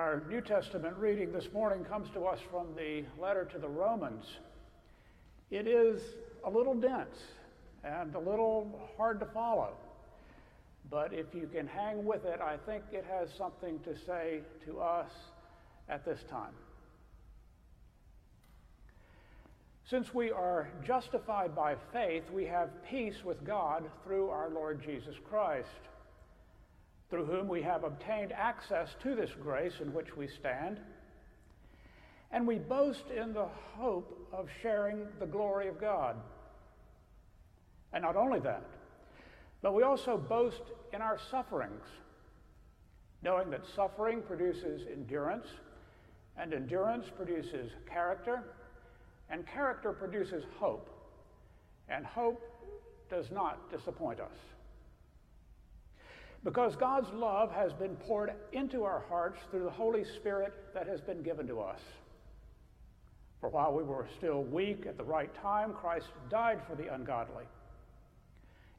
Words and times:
Our 0.00 0.22
New 0.30 0.40
Testament 0.40 0.96
reading 0.96 1.30
this 1.30 1.52
morning 1.52 1.84
comes 1.84 2.08
to 2.14 2.24
us 2.24 2.38
from 2.50 2.68
the 2.74 3.04
letter 3.20 3.44
to 3.44 3.58
the 3.58 3.68
Romans. 3.68 4.24
It 5.50 5.66
is 5.66 6.00
a 6.42 6.48
little 6.48 6.72
dense 6.72 7.18
and 7.84 8.14
a 8.14 8.18
little 8.18 8.80
hard 8.96 9.20
to 9.20 9.26
follow, 9.26 9.74
but 10.88 11.12
if 11.12 11.26
you 11.34 11.50
can 11.54 11.66
hang 11.66 12.06
with 12.06 12.24
it, 12.24 12.40
I 12.40 12.56
think 12.64 12.82
it 12.92 13.04
has 13.10 13.28
something 13.36 13.78
to 13.80 13.94
say 14.06 14.40
to 14.64 14.80
us 14.80 15.10
at 15.86 16.02
this 16.06 16.20
time. 16.30 16.54
Since 19.84 20.14
we 20.14 20.30
are 20.30 20.70
justified 20.82 21.54
by 21.54 21.74
faith, 21.92 22.24
we 22.32 22.46
have 22.46 22.70
peace 22.88 23.22
with 23.22 23.44
God 23.44 23.84
through 24.02 24.30
our 24.30 24.48
Lord 24.48 24.82
Jesus 24.82 25.16
Christ 25.28 25.89
through 27.10 27.26
whom 27.26 27.48
we 27.48 27.60
have 27.60 27.82
obtained 27.82 28.32
access 28.32 28.94
to 29.02 29.16
this 29.16 29.30
grace 29.42 29.74
in 29.80 29.92
which 29.92 30.16
we 30.16 30.28
stand. 30.28 30.78
And 32.30 32.46
we 32.46 32.56
boast 32.56 33.04
in 33.14 33.34
the 33.34 33.48
hope 33.76 34.28
of 34.32 34.48
sharing 34.62 35.08
the 35.18 35.26
glory 35.26 35.66
of 35.66 35.80
God. 35.80 36.16
And 37.92 38.02
not 38.04 38.14
only 38.14 38.38
that, 38.40 38.62
but 39.60 39.74
we 39.74 39.82
also 39.82 40.16
boast 40.16 40.62
in 40.92 41.02
our 41.02 41.18
sufferings, 41.30 41.84
knowing 43.22 43.50
that 43.50 43.62
suffering 43.74 44.22
produces 44.22 44.82
endurance, 44.90 45.48
and 46.36 46.54
endurance 46.54 47.06
produces 47.16 47.72
character, 47.92 48.44
and 49.28 49.44
character 49.46 49.92
produces 49.92 50.44
hope, 50.58 50.88
and 51.88 52.06
hope 52.06 52.40
does 53.10 53.32
not 53.32 53.70
disappoint 53.70 54.20
us. 54.20 54.38
Because 56.42 56.74
God's 56.74 57.10
love 57.12 57.52
has 57.52 57.72
been 57.72 57.96
poured 57.96 58.32
into 58.52 58.84
our 58.84 59.04
hearts 59.08 59.38
through 59.50 59.64
the 59.64 59.70
Holy 59.70 60.04
Spirit 60.04 60.54
that 60.72 60.86
has 60.86 61.00
been 61.00 61.22
given 61.22 61.46
to 61.48 61.60
us. 61.60 61.80
For 63.40 63.50
while 63.50 63.74
we 63.74 63.82
were 63.82 64.06
still 64.16 64.42
weak 64.44 64.86
at 64.86 64.96
the 64.96 65.04
right 65.04 65.30
time, 65.42 65.72
Christ 65.72 66.06
died 66.30 66.60
for 66.68 66.76
the 66.76 66.92
ungodly. 66.92 67.44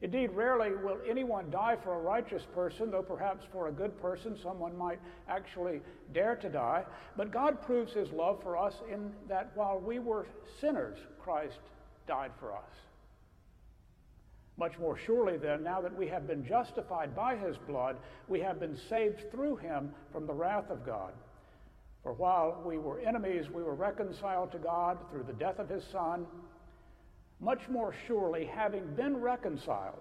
Indeed, 0.02 0.32
rarely 0.32 0.72
will 0.72 0.98
anyone 1.08 1.48
die 1.50 1.76
for 1.82 1.94
a 1.94 2.00
righteous 2.00 2.42
person, 2.54 2.90
though 2.90 3.02
perhaps 3.02 3.44
for 3.52 3.68
a 3.68 3.72
good 3.72 4.00
person 4.02 4.36
someone 4.42 4.76
might 4.76 4.98
actually 5.28 5.80
dare 6.12 6.34
to 6.36 6.48
die. 6.48 6.84
But 7.16 7.30
God 7.30 7.62
proves 7.62 7.92
his 7.92 8.10
love 8.10 8.42
for 8.42 8.56
us 8.56 8.74
in 8.90 9.12
that 9.28 9.52
while 9.54 9.78
we 9.78 10.00
were 10.00 10.26
sinners, 10.60 10.98
Christ 11.20 11.60
died 12.08 12.32
for 12.40 12.52
us. 12.52 12.64
Much 14.62 14.78
more 14.78 14.96
surely, 14.96 15.36
then, 15.38 15.64
now 15.64 15.80
that 15.80 15.98
we 15.98 16.06
have 16.06 16.28
been 16.28 16.46
justified 16.46 17.16
by 17.16 17.34
his 17.34 17.56
blood, 17.66 17.96
we 18.28 18.38
have 18.38 18.60
been 18.60 18.78
saved 18.88 19.28
through 19.32 19.56
him 19.56 19.92
from 20.12 20.24
the 20.24 20.32
wrath 20.32 20.70
of 20.70 20.86
God. 20.86 21.12
For 22.04 22.12
while 22.12 22.62
we 22.64 22.78
were 22.78 23.00
enemies, 23.00 23.46
we 23.52 23.64
were 23.64 23.74
reconciled 23.74 24.52
to 24.52 24.58
God 24.58 24.98
through 25.10 25.24
the 25.24 25.32
death 25.32 25.58
of 25.58 25.68
his 25.68 25.82
Son. 25.90 26.26
Much 27.40 27.58
more 27.68 27.92
surely, 28.06 28.44
having 28.44 28.86
been 28.94 29.16
reconciled, 29.16 29.98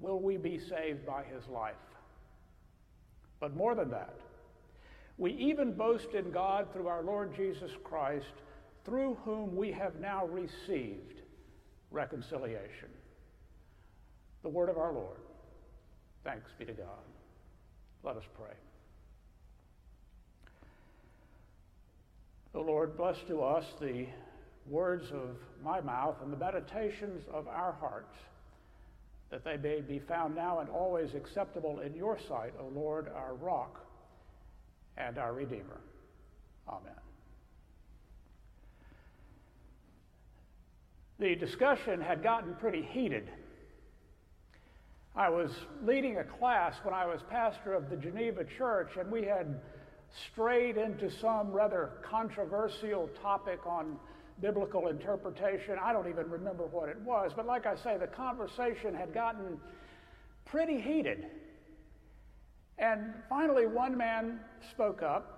will 0.00 0.18
we 0.18 0.38
be 0.38 0.58
saved 0.58 1.04
by 1.04 1.22
his 1.24 1.46
life. 1.46 1.74
But 3.38 3.54
more 3.54 3.74
than 3.74 3.90
that, 3.90 4.14
we 5.18 5.32
even 5.32 5.74
boast 5.74 6.14
in 6.14 6.30
God 6.30 6.72
through 6.72 6.86
our 6.86 7.02
Lord 7.02 7.36
Jesus 7.36 7.72
Christ, 7.84 8.32
through 8.86 9.18
whom 9.26 9.54
we 9.54 9.70
have 9.72 10.00
now 10.00 10.24
received 10.24 11.20
reconciliation. 11.90 12.88
The 14.42 14.48
word 14.48 14.68
of 14.68 14.78
our 14.78 14.92
Lord. 14.92 15.18
Thanks 16.24 16.50
be 16.58 16.64
to 16.64 16.72
God. 16.72 16.86
Let 18.02 18.16
us 18.16 18.24
pray. 18.36 18.54
O 22.54 22.60
Lord, 22.60 22.96
bless 22.96 23.16
to 23.28 23.42
us 23.42 23.64
the 23.80 24.06
words 24.66 25.10
of 25.12 25.36
my 25.62 25.80
mouth 25.80 26.16
and 26.22 26.32
the 26.32 26.36
meditations 26.36 27.22
of 27.32 27.46
our 27.48 27.72
hearts, 27.72 28.14
that 29.30 29.44
they 29.44 29.56
may 29.56 29.80
be 29.80 29.98
found 29.98 30.34
now 30.34 30.60
and 30.60 30.68
always 30.68 31.14
acceptable 31.14 31.80
in 31.80 31.94
your 31.94 32.18
sight, 32.28 32.52
O 32.60 32.66
Lord, 32.74 33.08
our 33.14 33.34
rock 33.34 33.80
and 34.96 35.18
our 35.18 35.32
Redeemer. 35.32 35.80
Amen. 36.68 36.92
The 41.18 41.34
discussion 41.34 42.00
had 42.00 42.22
gotten 42.22 42.54
pretty 42.54 42.82
heated 42.82 43.28
I 45.18 45.28
was 45.28 45.50
leading 45.84 46.18
a 46.18 46.24
class 46.24 46.76
when 46.84 46.94
I 46.94 47.04
was 47.04 47.20
pastor 47.28 47.74
of 47.74 47.90
the 47.90 47.96
Geneva 47.96 48.44
Church, 48.44 48.90
and 49.00 49.10
we 49.10 49.24
had 49.24 49.60
strayed 50.30 50.76
into 50.76 51.10
some 51.10 51.50
rather 51.50 51.90
controversial 52.02 53.10
topic 53.20 53.58
on 53.66 53.96
biblical 54.40 54.86
interpretation. 54.86 55.76
I 55.82 55.92
don't 55.92 56.08
even 56.08 56.30
remember 56.30 56.66
what 56.66 56.88
it 56.88 57.00
was, 57.00 57.32
but 57.34 57.46
like 57.46 57.66
I 57.66 57.74
say, 57.74 57.96
the 57.98 58.06
conversation 58.06 58.94
had 58.94 59.12
gotten 59.12 59.58
pretty 60.44 60.80
heated. 60.80 61.26
And 62.78 63.12
finally, 63.28 63.66
one 63.66 63.98
man 63.98 64.38
spoke 64.70 65.02
up. 65.02 65.36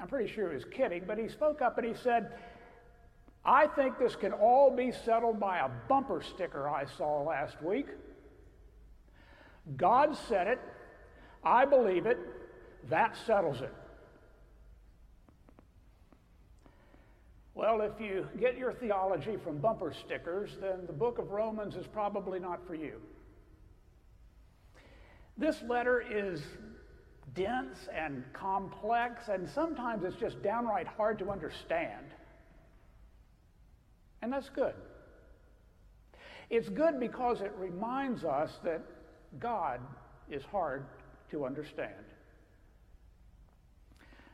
I'm 0.00 0.08
pretty 0.08 0.32
sure 0.32 0.48
he 0.48 0.54
was 0.54 0.64
kidding, 0.64 1.02
but 1.06 1.18
he 1.18 1.28
spoke 1.28 1.60
up 1.60 1.76
and 1.76 1.86
he 1.86 1.94
said, 2.02 2.32
I 3.44 3.66
think 3.66 3.98
this 3.98 4.16
can 4.16 4.32
all 4.32 4.74
be 4.74 4.92
settled 4.92 5.38
by 5.38 5.58
a 5.58 5.68
bumper 5.90 6.22
sticker 6.22 6.66
I 6.70 6.86
saw 6.96 7.22
last 7.22 7.62
week. 7.62 7.88
God 9.76 10.16
said 10.28 10.46
it. 10.46 10.60
I 11.44 11.64
believe 11.64 12.06
it. 12.06 12.18
That 12.88 13.16
settles 13.26 13.60
it. 13.60 13.74
Well, 17.54 17.80
if 17.80 18.00
you 18.00 18.28
get 18.38 18.56
your 18.56 18.72
theology 18.72 19.36
from 19.36 19.58
bumper 19.58 19.92
stickers, 19.92 20.56
then 20.60 20.86
the 20.86 20.92
book 20.92 21.18
of 21.18 21.30
Romans 21.30 21.74
is 21.74 21.86
probably 21.88 22.38
not 22.38 22.64
for 22.66 22.74
you. 22.74 23.00
This 25.36 25.60
letter 25.66 26.00
is 26.00 26.40
dense 27.34 27.88
and 27.92 28.24
complex, 28.32 29.28
and 29.28 29.48
sometimes 29.48 30.04
it's 30.04 30.16
just 30.16 30.42
downright 30.42 30.86
hard 30.86 31.18
to 31.18 31.30
understand. 31.30 32.06
And 34.22 34.32
that's 34.32 34.48
good. 34.48 34.74
It's 36.50 36.68
good 36.68 36.98
because 36.98 37.40
it 37.40 37.52
reminds 37.58 38.24
us 38.24 38.52
that 38.64 38.82
God 39.38 39.80
is 40.30 40.42
hard 40.44 40.84
to 41.30 41.44
understand. 41.44 41.92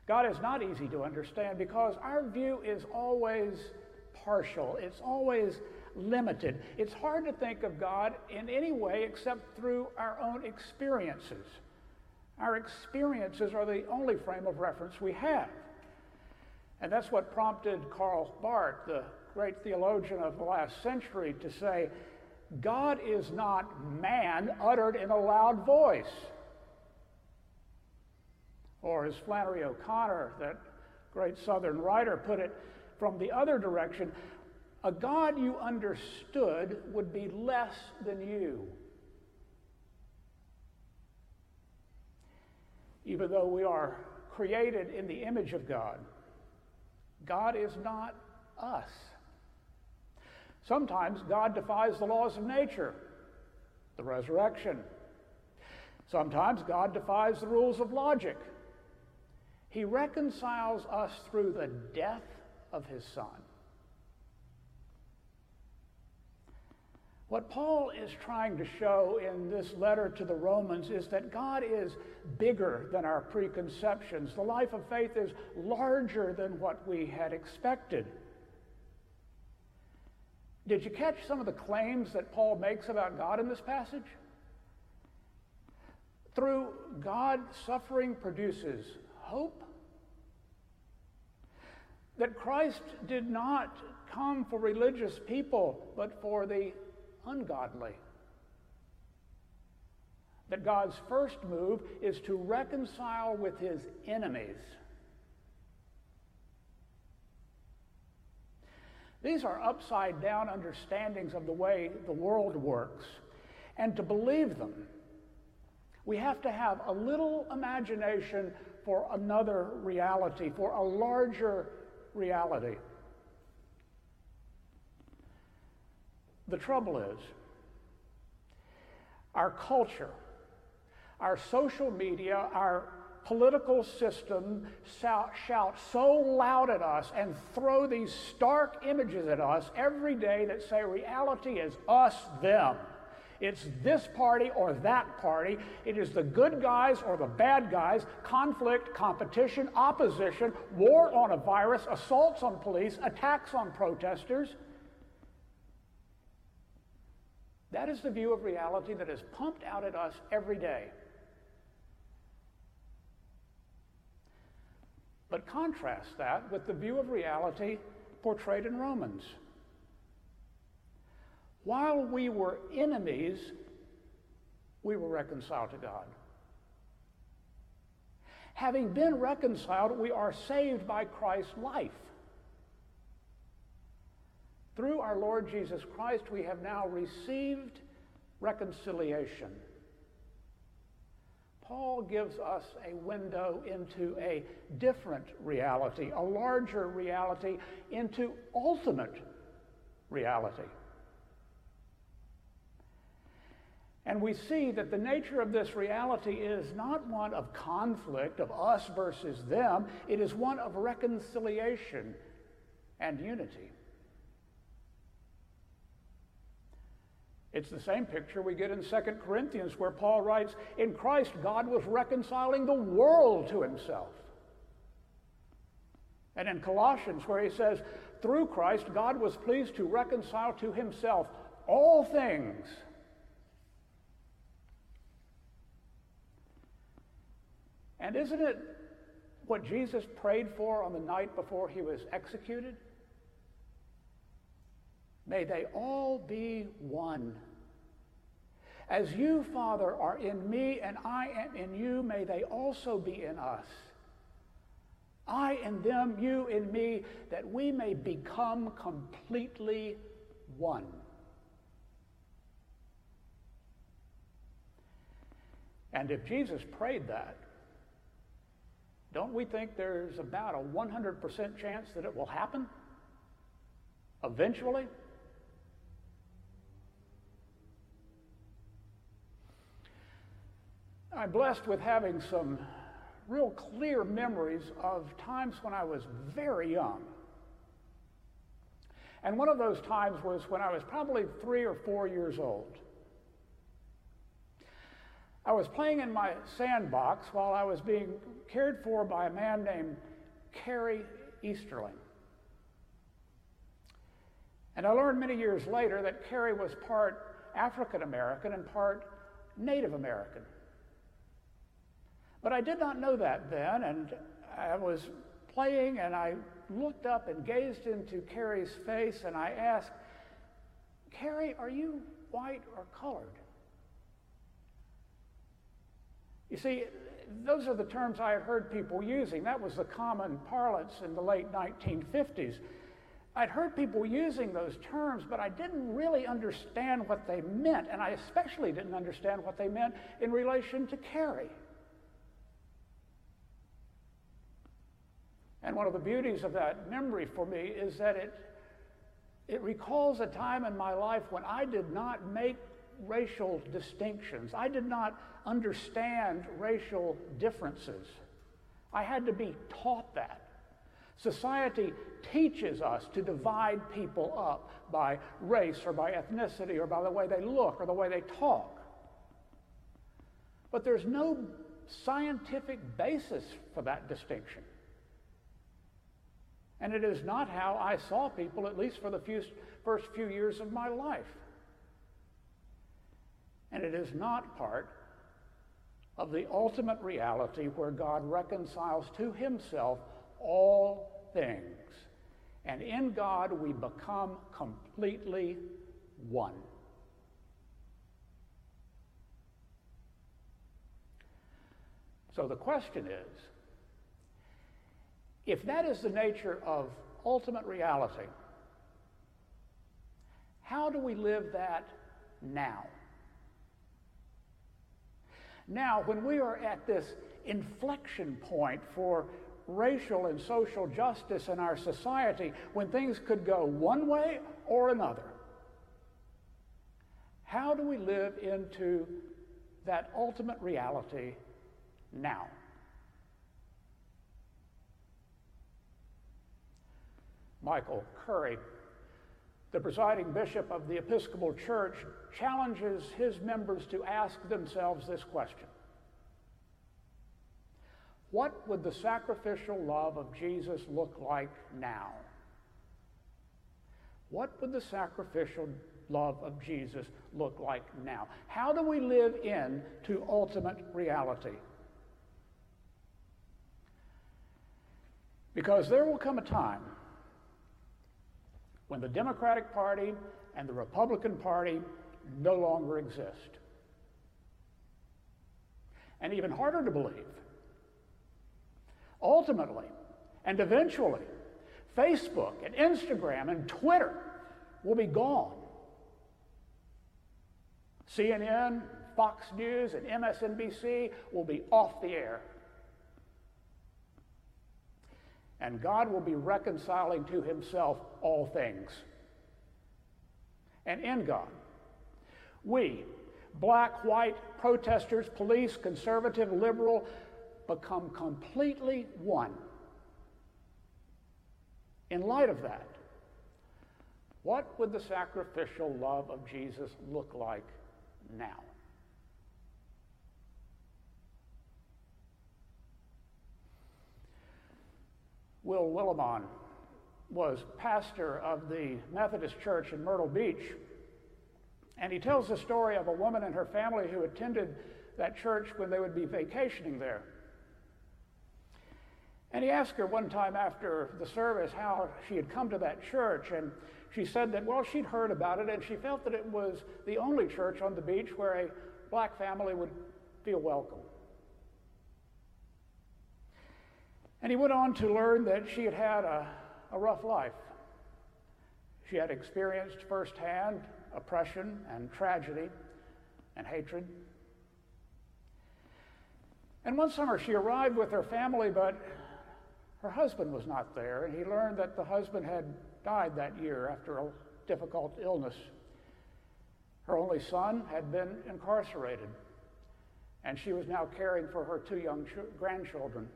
God 0.07 0.31
is 0.31 0.37
not 0.43 0.63
easy 0.63 0.87
to 0.89 1.03
understand 1.03 1.59
because 1.59 1.95
our 2.03 2.23
view 2.29 2.61
is 2.65 2.83
always 2.93 3.55
partial, 4.25 4.77
it's 4.81 5.01
always 5.03 5.55
limited. 5.97 6.61
It's 6.77 6.93
hard 6.93 7.25
to 7.27 7.33
think 7.33 7.63
of 7.63 7.79
God 7.79 8.15
in 8.29 8.49
any 8.49 8.73
way 8.73 9.05
except 9.05 9.57
through 9.57 9.89
our 9.97 10.19
own 10.23 10.45
experiences. 10.45 11.47
Our 12.39 12.57
experiences 12.57 13.55
are 13.55 13.65
the 13.65 13.85
only 13.89 14.17
frame 14.17 14.47
of 14.47 14.59
reference 14.59 15.01
we 15.01 15.13
have. 15.13 15.49
And 16.81 16.91
that's 16.91 17.11
what 17.13 17.33
prompted 17.33 17.81
Karl 17.91 18.35
Barth, 18.43 18.87
the 18.87 19.05
great 19.33 19.63
theologian 19.63 20.19
of 20.19 20.37
the 20.37 20.45
last 20.45 20.83
century, 20.83 21.35
to 21.41 21.51
say, 21.51 21.89
God 22.61 22.99
is 23.05 23.31
not 23.33 23.69
man 24.01 24.51
uttered 24.63 24.97
in 24.97 25.11
a 25.11 25.17
loud 25.17 25.65
voice. 25.67 26.05
Or 28.83 29.07
as 29.07 29.15
Flannery 29.25 29.65
O'Connor, 29.65 30.33
that 30.41 30.61
great 31.13 31.37
Southern 31.45 31.79
writer, 31.79 32.23
put 32.27 32.39
it 32.39 32.55
from 32.99 33.19
the 33.19 33.33
other 33.33 33.59
direction, 33.59 34.13
a 34.85 34.93
God 34.93 35.39
you 35.39 35.57
understood 35.59 36.77
would 36.93 37.13
be 37.13 37.31
less 37.31 37.75
than 38.05 38.21
you. 38.21 38.67
Even 43.07 43.31
though 43.31 43.47
we 43.47 43.65
are 43.65 43.97
created 44.31 44.95
in 44.95 45.07
the 45.07 45.23
image 45.23 45.53
of 45.53 45.67
God, 45.67 45.99
God 47.27 47.57
is 47.57 47.73
not 47.83 48.15
us. 48.59 48.91
Sometimes 50.67 51.21
God 51.29 51.55
defies 51.55 51.99
the 51.99 52.07
laws 52.07 52.37
of 52.37 52.45
nature, 52.45 52.95
the 53.97 54.03
resurrection. 54.03 54.79
Sometimes 56.11 56.63
God 56.67 56.95
defies 56.95 57.41
the 57.41 57.47
rules 57.47 57.81
of 57.81 57.93
logic. 57.93 58.39
He 59.69 59.85
reconciles 59.85 60.83
us 60.91 61.11
through 61.31 61.53
the 61.53 61.69
death 61.95 62.23
of 62.73 62.87
his 62.87 63.05
Son. 63.15 63.27
What 67.29 67.51
Paul 67.51 67.91
is 67.91 68.11
trying 68.25 68.57
to 68.59 68.67
show 68.79 69.19
in 69.19 69.51
this 69.51 69.67
letter 69.77 70.09
to 70.19 70.25
the 70.25 70.35
Romans 70.35 70.91
is 70.91 71.09
that 71.09 71.33
God 71.33 71.65
is 71.69 71.93
bigger 72.39 72.89
than 72.93 73.05
our 73.05 73.23
preconceptions. 73.23 74.31
The 74.35 74.43
life 74.43 74.73
of 74.73 74.83
faith 74.89 75.17
is 75.17 75.33
larger 75.57 76.35
than 76.39 76.61
what 76.61 76.87
we 76.87 77.07
had 77.07 77.33
expected. 77.33 78.07
Did 80.67 80.85
you 80.85 80.91
catch 80.91 81.17
some 81.29 81.41
of 81.41 81.47
the 81.47 81.53
claims 81.53 82.13
that 82.15 82.33
Paul 82.33 82.57
makes 82.57 82.89
about 82.89 83.19
God 83.19 83.39
in 83.39 83.49
this 83.49 83.61
passage? 83.61 84.07
Through 86.35 86.69
God, 87.03 87.41
suffering 87.67 88.15
produces 88.15 88.87
hope? 89.21 89.63
That 92.19 92.35
Christ 92.37 92.83
did 93.07 93.29
not 93.29 93.77
come 94.13 94.47
for 94.49 94.59
religious 94.59 95.19
people, 95.27 95.93
but 95.97 96.21
for 96.23 96.47
the 96.47 96.73
ungodly. 97.27 97.93
That 100.51 100.65
God's 100.65 100.95
first 101.09 101.37
move 101.49 101.81
is 102.01 102.21
to 102.21 102.37
reconcile 102.37 103.37
with 103.37 103.59
his 103.59 103.81
enemies. 104.07 104.57
These 109.25 109.43
are 109.43 109.59
upside 109.63 110.21
down 110.21 110.51
understandings 110.51 111.33
of 111.33 111.47
the 111.47 111.53
way 111.53 111.91
the 112.05 112.13
world 112.13 112.55
works. 112.55 113.07
And 113.79 113.97
to 113.97 114.03
believe 114.03 114.59
them, 114.59 114.75
we 116.05 116.19
have 116.19 116.43
to 116.43 116.53
have 116.53 116.83
a 116.87 116.93
little 116.93 117.47
imagination 117.51 118.53
for 118.85 119.09
another 119.13 119.71
reality, 119.83 120.53
for 120.55 120.73
a 120.73 120.83
larger 120.83 121.71
reality. 122.13 122.77
The 126.49 126.59
trouble 126.59 126.99
is, 126.99 127.19
our 129.35 129.53
culture, 129.53 130.11
our 131.19 131.39
social 131.51 131.91
media, 131.91 132.51
our 132.53 132.93
political 133.25 133.83
system 133.83 134.67
shout, 135.01 135.33
shout 135.47 135.77
so 135.93 136.13
loud 136.13 136.71
at 136.71 136.83
us 136.83 137.11
and 137.17 137.35
throw 137.55 137.87
these 137.87 138.13
stark 138.13 138.83
images 138.87 139.29
at 139.29 139.41
us 139.41 139.71
every 139.77 140.15
day 140.15 140.45
that 140.47 140.63
say 140.63 140.83
reality 140.83 141.55
is 141.55 141.75
us, 141.89 142.15
them. 142.43 142.77
It's 143.41 143.67
this 143.83 144.09
party 144.15 144.51
or 144.55 144.73
that 144.75 145.21
party. 145.21 145.59
It 145.85 145.99
is 145.99 146.11
the 146.11 146.23
good 146.23 146.63
guys 146.63 147.03
or 147.07 147.17
the 147.17 147.27
bad 147.27 147.71
guys, 147.71 148.07
conflict, 148.23 148.95
competition, 148.95 149.69
opposition, 149.75 150.53
war 150.77 151.13
on 151.13 151.33
a 151.33 151.37
virus, 151.37 151.83
assaults 151.91 152.43
on 152.43 152.59
police, 152.61 152.99
attacks 153.03 153.53
on 153.53 153.73
protesters. 153.73 154.55
That 157.73 157.89
is 157.89 158.01
the 158.01 158.11
view 158.11 158.33
of 158.33 158.45
reality 158.45 158.95
that 158.95 159.11
is 159.11 159.21
pumped 159.37 159.65
out 159.65 159.85
at 159.85 159.97
us 159.97 160.15
every 160.31 160.57
day. 160.57 160.85
But 165.35 165.49
contrast 165.49 166.17
that 166.17 166.53
with 166.53 166.69
the 166.69 166.73
view 166.73 167.01
of 167.01 167.11
reality 167.11 167.79
portrayed 168.23 168.67
in 168.67 168.77
Romans. 168.77 169.25
While 171.65 172.05
we 172.05 172.29
were 172.29 172.61
enemies, 172.73 173.41
we 174.85 174.97
were 174.97 175.09
reconciled 175.09 175.71
to 175.73 175.77
God. 175.79 176.05
Having 178.55 178.93
been 178.93 179.17
reconciled, 179.17 179.99
we 179.99 180.13
are 180.13 180.33
saved 180.47 180.87
by 180.87 181.05
Christ's 181.05 181.51
life. 181.61 181.91
Through 184.77 185.01
our 185.01 185.19
Lord 185.19 185.51
Jesus 185.51 185.83
Christ, 185.97 186.31
we 186.31 186.45
have 186.45 186.63
now 186.63 186.87
received 186.87 187.81
reconciliation. 188.41 189.51
Paul 191.67 192.03
gives 192.03 192.39
us 192.39 192.65
a 192.87 192.95
window 192.95 193.63
into 193.67 194.17
a 194.19 194.45
different 194.79 195.27
reality, 195.43 196.11
a 196.15 196.21
larger 196.21 196.89
reality, 196.89 197.59
into 197.91 198.33
ultimate 198.55 199.15
reality. 200.11 200.69
And 204.07 204.21
we 204.21 204.35
see 204.35 204.71
that 204.73 204.91
the 204.91 204.99
nature 204.99 205.41
of 205.41 205.53
this 205.53 205.75
reality 205.75 206.35
is 206.35 206.67
not 206.77 207.07
one 207.07 207.33
of 207.33 207.55
conflict, 207.55 208.39
of 208.39 208.51
us 208.53 208.91
versus 208.95 209.43
them, 209.49 209.87
it 210.09 210.21
is 210.21 210.35
one 210.35 210.59
of 210.59 210.77
reconciliation 210.77 212.15
and 213.01 213.19
unity. 213.19 213.71
It's 217.55 217.71
the 217.71 217.81
same 217.81 218.05
picture 218.05 218.43
we 218.43 218.57
get 218.57 218.73
in 218.73 218.83
2 218.83 218.97
Corinthians, 219.25 219.79
where 219.79 219.93
Paul 219.93 220.23
writes, 220.23 220.57
In 220.77 220.93
Christ, 220.93 221.31
God 221.41 221.69
was 221.69 221.85
reconciling 221.87 222.67
the 222.67 222.75
world 222.75 223.49
to 223.51 223.63
himself. 223.63 224.09
And 226.35 226.49
in 226.49 226.61
Colossians, 226.61 227.23
where 227.27 227.41
he 227.41 227.57
says, 227.57 227.79
Through 228.21 228.47
Christ, 228.47 228.87
God 228.93 229.21
was 229.21 229.37
pleased 229.37 229.77
to 229.77 229.85
reconcile 229.85 230.53
to 230.55 230.73
himself 230.73 231.29
all 231.69 232.05
things. 232.05 232.67
And 238.01 238.17
isn't 238.17 238.41
it 238.41 238.59
what 239.47 239.65
Jesus 239.65 240.05
prayed 240.21 240.49
for 240.57 240.83
on 240.83 240.93
the 240.93 240.99
night 240.99 241.37
before 241.37 241.69
he 241.69 241.83
was 241.83 242.01
executed? 242.13 242.77
May 245.27 245.45
they 245.45 245.65
all 245.75 246.19
be 246.19 246.67
one. 246.79 247.35
As 248.89 249.11
you, 249.13 249.45
Father, 249.53 249.95
are 249.95 250.19
in 250.19 250.49
me 250.49 250.81
and 250.81 250.97
I 251.05 251.29
am 251.47 251.57
in 251.57 251.75
you, 251.75 252.03
may 252.03 252.25
they 252.25 252.43
also 252.45 252.99
be 252.99 253.25
in 253.25 253.39
us. 253.39 253.65
I 255.27 255.55
in 255.65 255.81
them, 255.83 256.19
you 256.21 256.49
in 256.49 256.71
me, 256.71 257.03
that 257.31 257.49
we 257.51 257.73
may 257.73 257.95
become 257.95 258.73
completely 258.81 259.97
one. 260.59 260.85
And 265.95 266.11
if 266.11 266.27
Jesus 266.27 266.61
prayed 266.77 267.09
that, 267.09 267.39
don't 269.15 269.33
we 269.33 269.45
think 269.45 269.77
there's 269.77 270.19
about 270.19 270.55
a 270.55 270.59
100% 270.59 271.59
chance 271.59 271.87
that 271.95 272.05
it 272.05 272.15
will 272.15 272.27
happen 272.27 272.67
eventually? 274.25 274.87
I'm 281.17 281.31
blessed 281.31 281.67
with 281.69 281.81
having 281.81 282.21
some 282.31 282.59
real 283.29 283.51
clear 283.51 284.05
memories 284.05 284.63
of 284.83 285.07
times 285.17 285.55
when 285.63 285.73
I 285.73 285.85
was 285.85 286.03
very 286.35 286.73
young. 286.73 287.03
And 289.23 289.39
one 289.39 289.49
of 289.49 289.57
those 289.57 289.81
times 289.83 290.23
was 290.25 290.43
when 290.49 290.61
I 290.61 290.73
was 290.73 290.83
probably 290.89 291.25
three 291.43 291.65
or 291.65 291.75
four 291.85 292.09
years 292.09 292.39
old. 292.39 292.77
I 295.47 295.53
was 295.53 295.69
playing 295.69 296.01
in 296.01 296.13
my 296.13 296.33
sandbox 296.59 297.29
while 297.33 297.53
I 297.53 297.63
was 297.63 297.81
being 297.81 298.15
cared 298.51 298.81
for 298.83 299.05
by 299.05 299.27
a 299.27 299.31
man 299.31 299.63
named 299.63 299.97
Kerry 300.53 301.03
Easterling. 301.43 301.95
And 304.77 304.87
I 304.87 304.91
learned 304.91 305.21
many 305.21 305.37
years 305.37 305.67
later 305.67 306.03
that 306.03 306.29
Kerry 306.29 306.53
was 306.53 306.73
part 306.89 307.37
African 307.55 308.03
American 308.03 308.53
and 308.53 308.71
part 308.73 309.07
Native 309.57 309.95
American. 309.95 310.43
But 312.45 312.53
I 312.53 312.61
did 312.61 312.79
not 312.79 313.01
know 313.01 313.17
that 313.17 313.51
then, 313.51 313.83
and 313.83 314.15
I 314.57 314.77
was 314.77 315.01
playing 315.55 315.99
and 315.99 316.15
I 316.15 316.35
looked 316.69 317.07
up 317.07 317.27
and 317.27 317.45
gazed 317.45 317.87
into 317.87 318.19
Kerry's 318.21 318.77
face 318.85 319.23
and 319.27 319.35
I 319.35 319.51
asked, 319.51 319.91
Kerry, 321.11 321.55
are 321.59 321.71
you 321.71 322.03
white 322.33 322.63
or 322.77 322.85
colored? 323.01 323.39
You 326.51 326.59
see, 326.59 326.85
those 327.47 327.67
are 327.67 327.75
the 327.75 327.85
terms 327.85 328.21
I 328.21 328.33
had 328.33 328.43
heard 328.43 328.71
people 328.71 329.03
using. 329.03 329.43
That 329.43 329.59
was 329.59 329.77
the 329.77 329.85
common 329.85 330.39
parlance 330.51 330.93
in 331.03 331.15
the 331.15 331.23
late 331.23 331.51
1950s. 331.51 332.57
I'd 333.35 333.49
heard 333.49 333.75
people 333.75 334.05
using 334.05 334.53
those 334.53 334.77
terms, 334.91 335.25
but 335.29 335.41
I 335.41 335.49
didn't 335.49 335.95
really 335.95 336.27
understand 336.27 337.09
what 337.09 337.27
they 337.27 337.41
meant, 337.41 337.89
and 337.91 338.03
I 338.03 338.11
especially 338.11 338.71
didn't 338.71 338.95
understand 338.95 339.43
what 339.43 339.57
they 339.57 339.67
meant 339.67 339.95
in 340.21 340.31
relation 340.31 340.87
to 340.89 340.97
Kerry. 340.99 341.49
And 345.65 345.75
one 345.75 345.87
of 345.87 345.93
the 345.95 345.99
beauties 345.99 346.45
of 346.45 346.53
that 346.53 346.91
memory 346.91 347.27
for 347.27 347.47
me 347.47 347.59
is 347.59 347.97
that 347.99 348.17
it, 348.17 348.35
it 349.49 349.63
recalls 349.63 350.21
a 350.21 350.27
time 350.27 350.65
in 350.65 350.77
my 350.77 350.93
life 350.93 351.23
when 351.31 351.43
I 351.45 351.65
did 351.65 351.91
not 351.93 352.27
make 352.27 352.57
racial 353.07 353.63
distinctions. 353.73 354.53
I 354.55 354.69
did 354.69 354.87
not 354.87 355.19
understand 355.47 356.45
racial 356.59 357.17
differences. 357.39 358.07
I 358.93 359.03
had 359.03 359.27
to 359.27 359.33
be 359.33 359.55
taught 359.71 360.15
that. 360.15 360.43
Society 361.17 361.93
teaches 362.33 362.83
us 362.83 363.07
to 363.15 363.23
divide 363.23 363.81
people 363.93 364.35
up 364.37 364.71
by 364.93 365.19
race 365.41 365.81
or 365.87 365.93
by 365.93 366.13
ethnicity 366.13 366.79
or 366.79 366.87
by 366.87 367.03
the 367.03 367.11
way 367.11 367.27
they 367.27 367.41
look 367.41 367.81
or 367.81 367.87
the 367.87 367.93
way 367.93 368.09
they 368.09 368.21
talk. 368.39 368.81
But 370.71 370.85
there's 370.85 371.05
no 371.05 371.39
scientific 372.05 372.81
basis 372.97 373.45
for 373.75 373.83
that 373.83 374.09
distinction. 374.09 374.63
And 376.85 376.93
it 376.93 377.03
is 377.03 377.25
not 377.25 377.49
how 377.49 377.79
I 377.81 377.97
saw 378.11 378.29
people, 378.29 378.67
at 378.67 378.77
least 378.77 379.01
for 379.01 379.09
the 379.09 379.19
few, 379.19 379.43
first 379.87 380.05
few 380.15 380.29
years 380.29 380.61
of 380.61 380.71
my 380.71 380.89
life. 380.89 381.25
And 383.73 383.83
it 383.83 383.95
is 383.95 384.09
not 384.15 384.59
part 384.59 384.91
of 386.19 386.31
the 386.31 386.47
ultimate 386.53 387.01
reality 387.01 387.69
where 387.69 387.91
God 387.91 388.23
reconciles 388.31 389.07
to 389.17 389.33
himself 389.33 389.99
all 390.39 391.31
things. 391.33 391.63
And 392.67 392.83
in 392.83 393.13
God 393.13 393.51
we 393.51 393.73
become 393.73 394.37
completely 394.55 395.57
one. 396.29 396.53
So 402.37 402.47
the 402.47 402.57
question 402.57 403.07
is 403.07 403.41
if 405.47 405.65
that 405.67 405.85
is 405.85 406.01
the 406.01 406.09
nature 406.09 406.59
of 406.65 406.89
ultimate 407.25 407.65
reality, 407.65 408.27
how 410.63 410.89
do 410.89 410.99
we 410.99 411.15
live 411.15 411.45
that 411.53 411.85
now? 412.41 412.87
Now, 415.69 416.03
when 416.05 416.25
we 416.25 416.39
are 416.39 416.57
at 416.57 416.87
this 416.87 417.15
inflection 417.47 418.37
point 418.43 418.81
for 418.95 419.27
racial 419.67 420.27
and 420.27 420.41
social 420.41 420.87
justice 420.87 421.49
in 421.49 421.59
our 421.59 421.77
society, 421.77 422.53
when 422.75 422.89
things 422.89 423.19
could 423.27 423.47
go 423.47 423.65
one 423.65 424.07
way 424.07 424.41
or 424.67 424.91
another, 424.91 425.25
how 427.45 427.75
do 427.75 427.83
we 427.83 427.97
live 427.97 428.35
into 428.43 429.07
that 429.87 430.11
ultimate 430.17 430.61
reality 430.61 431.35
now? 432.13 432.47
Michael 437.65 438.05
Curry 438.27 438.59
the 439.75 439.81
presiding 439.81 440.31
bishop 440.31 440.71
of 440.71 440.87
the 440.87 440.99
Episcopal 440.99 441.53
Church 441.53 441.97
challenges 442.39 443.03
his 443.19 443.41
members 443.41 443.83
to 443.91 444.05
ask 444.05 444.37
themselves 444.49 445.05
this 445.09 445.25
question 445.25 445.67
What 448.31 448.69
would 448.69 448.85
the 448.85 448.93
sacrificial 448.93 449.77
love 449.83 450.17
of 450.17 450.27
Jesus 450.39 450.83
look 450.89 451.17
like 451.21 451.51
now? 451.77 452.13
What 454.31 454.53
would 454.61 454.71
the 454.71 454.81
sacrificial 454.81 455.69
love 456.09 456.37
of 456.45 456.63
Jesus 456.63 457.07
look 457.37 457.59
like 457.59 457.85
now? 458.05 458.29
How 458.47 458.73
do 458.73 458.81
we 458.81 459.01
live 459.01 459.35
in 459.43 459.83
to 460.05 460.25
ultimate 460.29 460.77
reality? 460.93 461.57
Because 465.53 465.89
there 465.89 466.05
will 466.05 466.19
come 466.19 466.39
a 466.39 466.43
time 466.43 466.83
when 468.95 469.01
the 469.01 469.09
Democratic 469.09 469.75
Party 469.75 470.15
and 470.57 470.69
the 470.69 470.73
Republican 470.73 471.35
Party 471.39 471.81
no 472.41 472.55
longer 472.55 473.01
exist. 473.01 473.59
And 476.21 476.33
even 476.33 476.53
harder 476.53 476.85
to 476.85 476.93
believe, 476.93 477.27
ultimately 479.21 479.87
and 480.45 480.61
eventually, 480.61 481.23
Facebook 481.99 482.53
and 482.65 482.73
Instagram 482.77 483.51
and 483.51 483.67
Twitter 483.67 484.15
will 484.85 484.95
be 484.95 485.07
gone. 485.07 485.55
CNN, 488.17 488.83
Fox 489.17 489.47
News, 489.57 489.95
and 489.95 490.07
MSNBC 490.07 491.11
will 491.33 491.45
be 491.45 491.63
off 491.73 492.01
the 492.01 492.11
air. 492.11 492.43
And 495.61 495.81
God 495.81 496.11
will 496.11 496.21
be 496.21 496.35
reconciling 496.35 497.25
to 497.25 497.43
himself 497.43 497.99
all 498.21 498.47
things. 498.47 498.91
And 500.87 501.03
in 501.05 501.25
God, 501.25 501.49
we, 502.65 503.05
black, 503.61 504.05
white, 504.05 504.37
protesters, 504.59 505.27
police, 505.35 505.77
conservative, 505.77 506.53
liberal, 506.53 507.07
become 507.67 508.11
completely 508.11 509.07
one. 509.19 509.53
In 512.11 512.23
light 512.23 512.51
of 512.51 512.61
that, 512.63 512.87
what 514.43 514.79
would 514.79 514.93
the 514.93 515.01
sacrificial 515.01 515.95
love 515.95 516.31
of 516.31 516.47
Jesus 516.47 516.91
look 517.11 517.33
like 517.35 517.65
now? 518.37 518.61
Will 525.65 525.91
Willimon 525.91 526.43
was 527.31 527.59
pastor 527.79 528.39
of 528.39 528.69
the 528.69 528.97
Methodist 529.13 529.57
Church 529.63 529.93
in 529.93 530.05
Myrtle 530.05 530.29
Beach. 530.29 530.73
And 531.99 532.13
he 532.13 532.19
tells 532.19 532.49
the 532.49 532.57
story 532.57 532.97
of 532.97 533.09
a 533.09 533.13
woman 533.13 533.43
and 533.43 533.55
her 533.55 533.67
family 533.67 534.07
who 534.11 534.23
attended 534.23 534.77
that 535.17 535.37
church 535.37 535.69
when 535.77 535.91
they 535.91 535.99
would 535.99 536.15
be 536.15 536.27
vacationing 536.27 536.99
there. 536.99 537.23
And 539.53 539.63
he 539.63 539.71
asked 539.71 539.93
her 539.93 540.07
one 540.07 540.29
time 540.29 540.57
after 540.57 541.15
the 541.21 541.27
service 541.27 541.71
how 541.73 542.09
she 542.29 542.35
had 542.35 542.51
come 542.51 542.69
to 542.71 542.79
that 542.79 542.99
church, 543.11 543.53
and 543.53 543.71
she 544.13 544.25
said 544.25 544.51
that, 544.53 544.65
well, 544.65 544.83
she'd 544.83 545.05
heard 545.05 545.31
about 545.31 545.61
it, 545.61 545.69
and 545.69 545.83
she 545.83 545.95
felt 545.95 546.25
that 546.25 546.35
it 546.35 546.45
was 546.47 546.83
the 547.07 547.19
only 547.19 547.47
church 547.47 547.81
on 547.81 547.95
the 547.95 548.03
beach 548.03 548.31
where 548.37 548.55
a 548.55 548.69
black 549.11 549.39
family 549.39 549.75
would 549.75 549.91
feel 550.45 550.59
welcome. 550.59 550.99
And 554.45 554.51
he 554.51 554.57
went 554.57 554.75
on 554.75 554.93
to 554.97 555.11
learn 555.11 555.47
that 555.47 555.65
she 555.75 555.85
had 555.85 555.95
had 555.95 556.25
a, 556.25 556.47
a 556.93 556.99
rough 556.99 557.25
life. 557.25 557.55
She 559.09 559.17
had 559.17 559.31
experienced 559.31 559.97
firsthand 560.07 560.83
oppression 561.17 561.81
and 561.91 562.13
tragedy 562.13 562.69
and 563.57 563.67
hatred. 563.67 564.07
And 566.85 566.99
one 566.99 567.11
summer 567.11 567.39
she 567.39 567.55
arrived 567.55 567.97
with 567.97 568.11
her 568.11 568.23
family, 568.23 568.69
but 568.69 569.01
her 570.03 570.11
husband 570.11 570.53
was 570.53 570.67
not 570.67 570.95
there, 570.95 571.25
and 571.25 571.35
he 571.35 571.43
learned 571.43 571.79
that 571.79 571.97
the 571.97 572.05
husband 572.05 572.45
had 572.45 572.67
died 573.03 573.35
that 573.37 573.59
year 573.59 573.89
after 573.89 574.19
a 574.19 574.29
difficult 574.69 575.17
illness. 575.23 575.55
Her 577.07 577.17
only 577.17 577.41
son 577.41 577.85
had 577.91 578.13
been 578.13 578.29
incarcerated, 578.47 579.31
and 580.45 580.59
she 580.59 580.75
was 580.75 580.87
now 580.87 581.09
caring 581.17 581.49
for 581.51 581.65
her 581.65 581.79
two 581.79 581.97
young 581.97 582.27
ch- 582.27 582.59
grandchildren. 582.59 583.27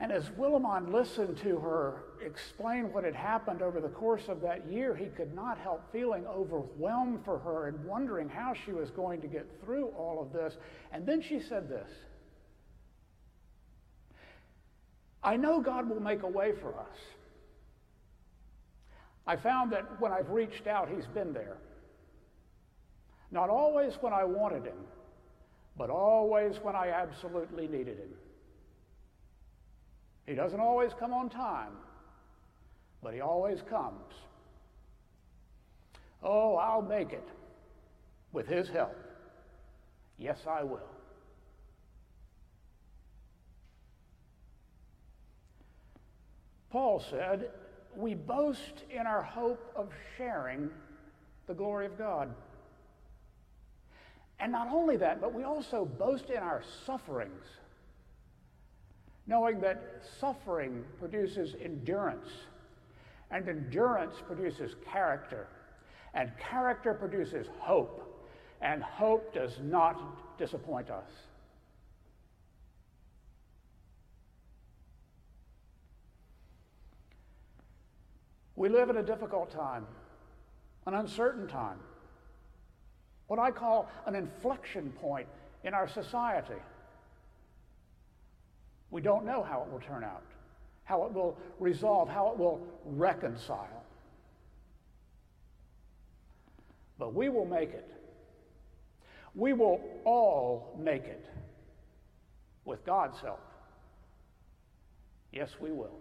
And 0.00 0.12
as 0.12 0.28
Willimon 0.30 0.92
listened 0.92 1.38
to 1.38 1.58
her 1.58 2.04
explain 2.24 2.92
what 2.92 3.02
had 3.02 3.16
happened 3.16 3.62
over 3.62 3.80
the 3.80 3.88
course 3.88 4.28
of 4.28 4.40
that 4.42 4.70
year, 4.70 4.94
he 4.94 5.06
could 5.06 5.34
not 5.34 5.58
help 5.58 5.90
feeling 5.92 6.24
overwhelmed 6.26 7.24
for 7.24 7.38
her 7.38 7.66
and 7.66 7.84
wondering 7.84 8.28
how 8.28 8.54
she 8.54 8.72
was 8.72 8.90
going 8.90 9.20
to 9.22 9.26
get 9.26 9.46
through 9.64 9.86
all 9.88 10.22
of 10.22 10.32
this. 10.32 10.56
And 10.92 11.04
then 11.04 11.20
she 11.20 11.40
said 11.40 11.68
this 11.68 11.90
I 15.22 15.36
know 15.36 15.60
God 15.60 15.88
will 15.88 16.00
make 16.00 16.22
a 16.22 16.28
way 16.28 16.52
for 16.60 16.78
us. 16.78 16.96
I 19.26 19.36
found 19.36 19.72
that 19.72 20.00
when 20.00 20.12
I've 20.12 20.30
reached 20.30 20.66
out, 20.66 20.88
He's 20.88 21.06
been 21.06 21.32
there. 21.32 21.58
Not 23.30 23.50
always 23.50 23.94
when 24.00 24.12
I 24.12 24.24
wanted 24.24 24.64
Him, 24.64 24.78
but 25.76 25.90
always 25.90 26.56
when 26.62 26.76
I 26.76 26.90
absolutely 26.90 27.66
needed 27.66 27.98
Him. 27.98 28.10
He 30.28 30.34
doesn't 30.34 30.60
always 30.60 30.92
come 30.92 31.14
on 31.14 31.30
time, 31.30 31.72
but 33.02 33.14
he 33.14 33.22
always 33.22 33.62
comes. 33.62 34.12
Oh, 36.22 36.56
I'll 36.56 36.82
make 36.82 37.14
it 37.14 37.26
with 38.32 38.46
his 38.46 38.68
help. 38.68 38.94
Yes, 40.18 40.40
I 40.46 40.64
will. 40.64 40.90
Paul 46.68 47.02
said, 47.08 47.48
We 47.96 48.12
boast 48.12 48.84
in 48.90 49.06
our 49.06 49.22
hope 49.22 49.72
of 49.74 49.88
sharing 50.18 50.68
the 51.46 51.54
glory 51.54 51.86
of 51.86 51.96
God. 51.96 52.34
And 54.38 54.52
not 54.52 54.68
only 54.70 54.98
that, 54.98 55.22
but 55.22 55.32
we 55.32 55.44
also 55.44 55.86
boast 55.86 56.28
in 56.28 56.42
our 56.42 56.62
sufferings 56.84 57.46
knowing 59.28 59.60
that 59.60 60.02
suffering 60.18 60.82
produces 60.98 61.54
endurance, 61.62 62.28
and 63.30 63.46
endurance 63.46 64.14
produces 64.26 64.74
character, 64.90 65.46
and 66.14 66.32
character 66.38 66.94
produces 66.94 67.46
hope, 67.58 68.26
and 68.62 68.82
hope 68.82 69.32
does 69.34 69.58
not 69.62 70.38
disappoint 70.38 70.88
us. 70.90 71.10
We 78.56 78.70
live 78.70 78.88
in 78.88 78.96
a 78.96 79.02
difficult 79.02 79.52
time, 79.52 79.86
an 80.86 80.94
uncertain 80.94 81.46
time, 81.46 81.78
what 83.26 83.38
I 83.38 83.50
call 83.50 83.90
an 84.06 84.14
inflection 84.14 84.90
point 84.92 85.28
in 85.64 85.74
our 85.74 85.86
society. 85.86 86.54
We 88.90 89.00
don't 89.00 89.24
know 89.24 89.42
how 89.42 89.62
it 89.62 89.72
will 89.72 89.80
turn 89.80 90.02
out, 90.02 90.22
how 90.84 91.04
it 91.04 91.12
will 91.12 91.36
resolve, 91.58 92.08
how 92.08 92.30
it 92.30 92.38
will 92.38 92.66
reconcile. 92.84 93.84
But 96.98 97.14
we 97.14 97.28
will 97.28 97.44
make 97.44 97.70
it. 97.70 97.88
We 99.34 99.52
will 99.52 99.80
all 100.04 100.74
make 100.78 101.04
it 101.04 101.24
with 102.64 102.84
God's 102.84 103.20
help. 103.20 103.40
Yes, 105.32 105.50
we 105.60 105.70
will. 105.70 105.98